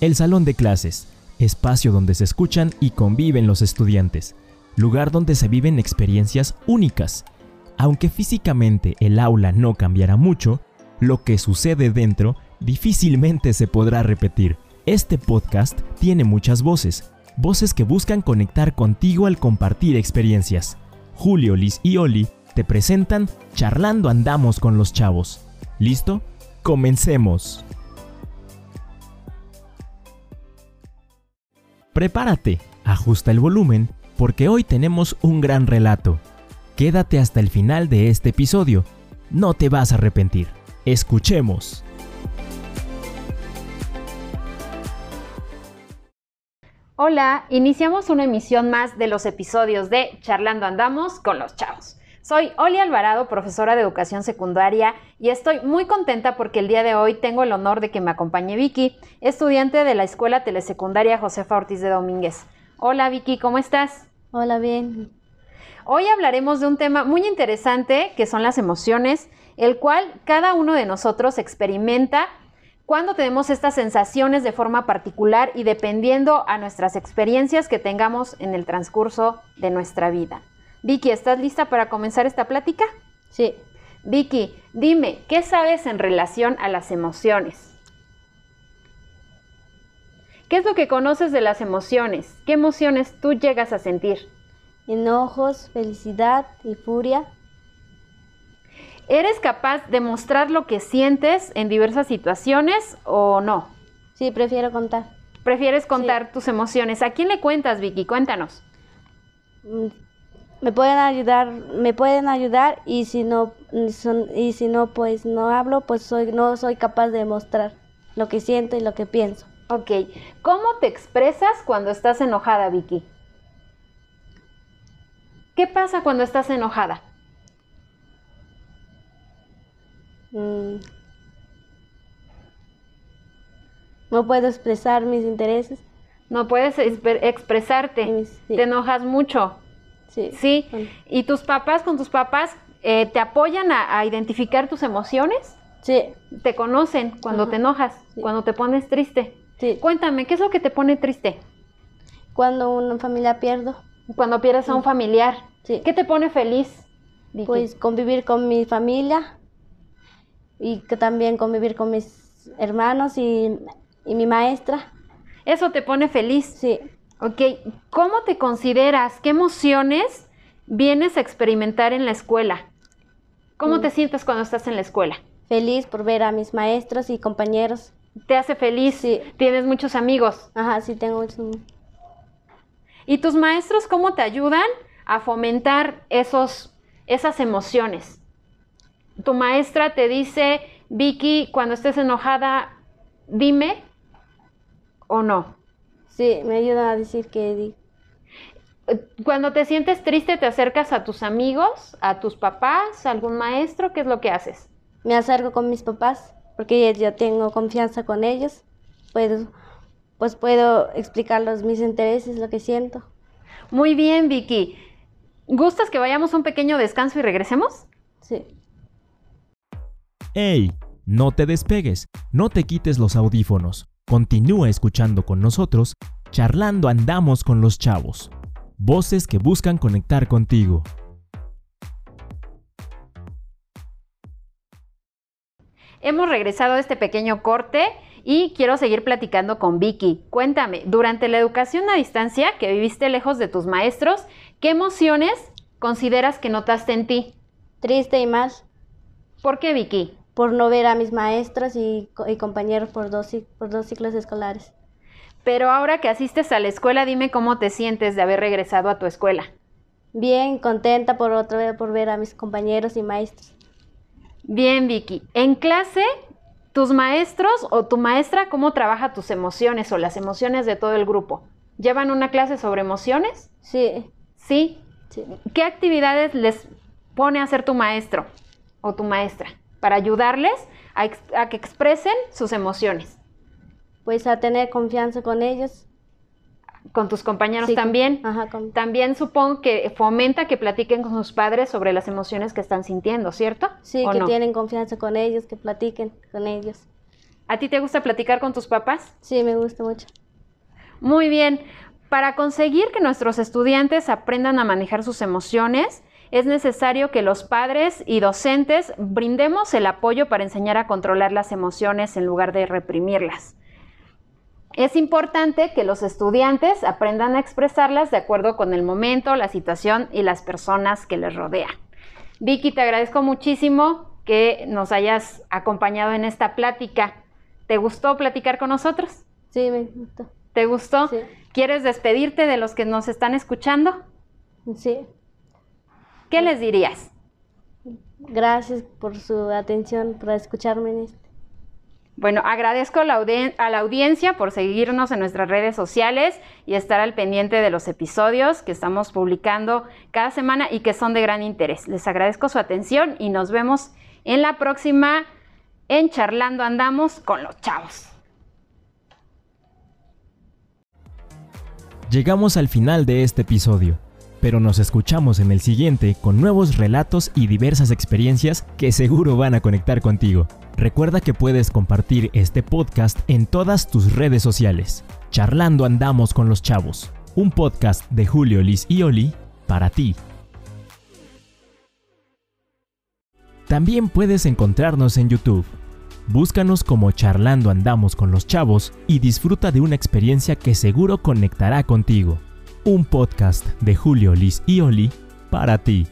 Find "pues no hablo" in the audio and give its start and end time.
114.92-115.82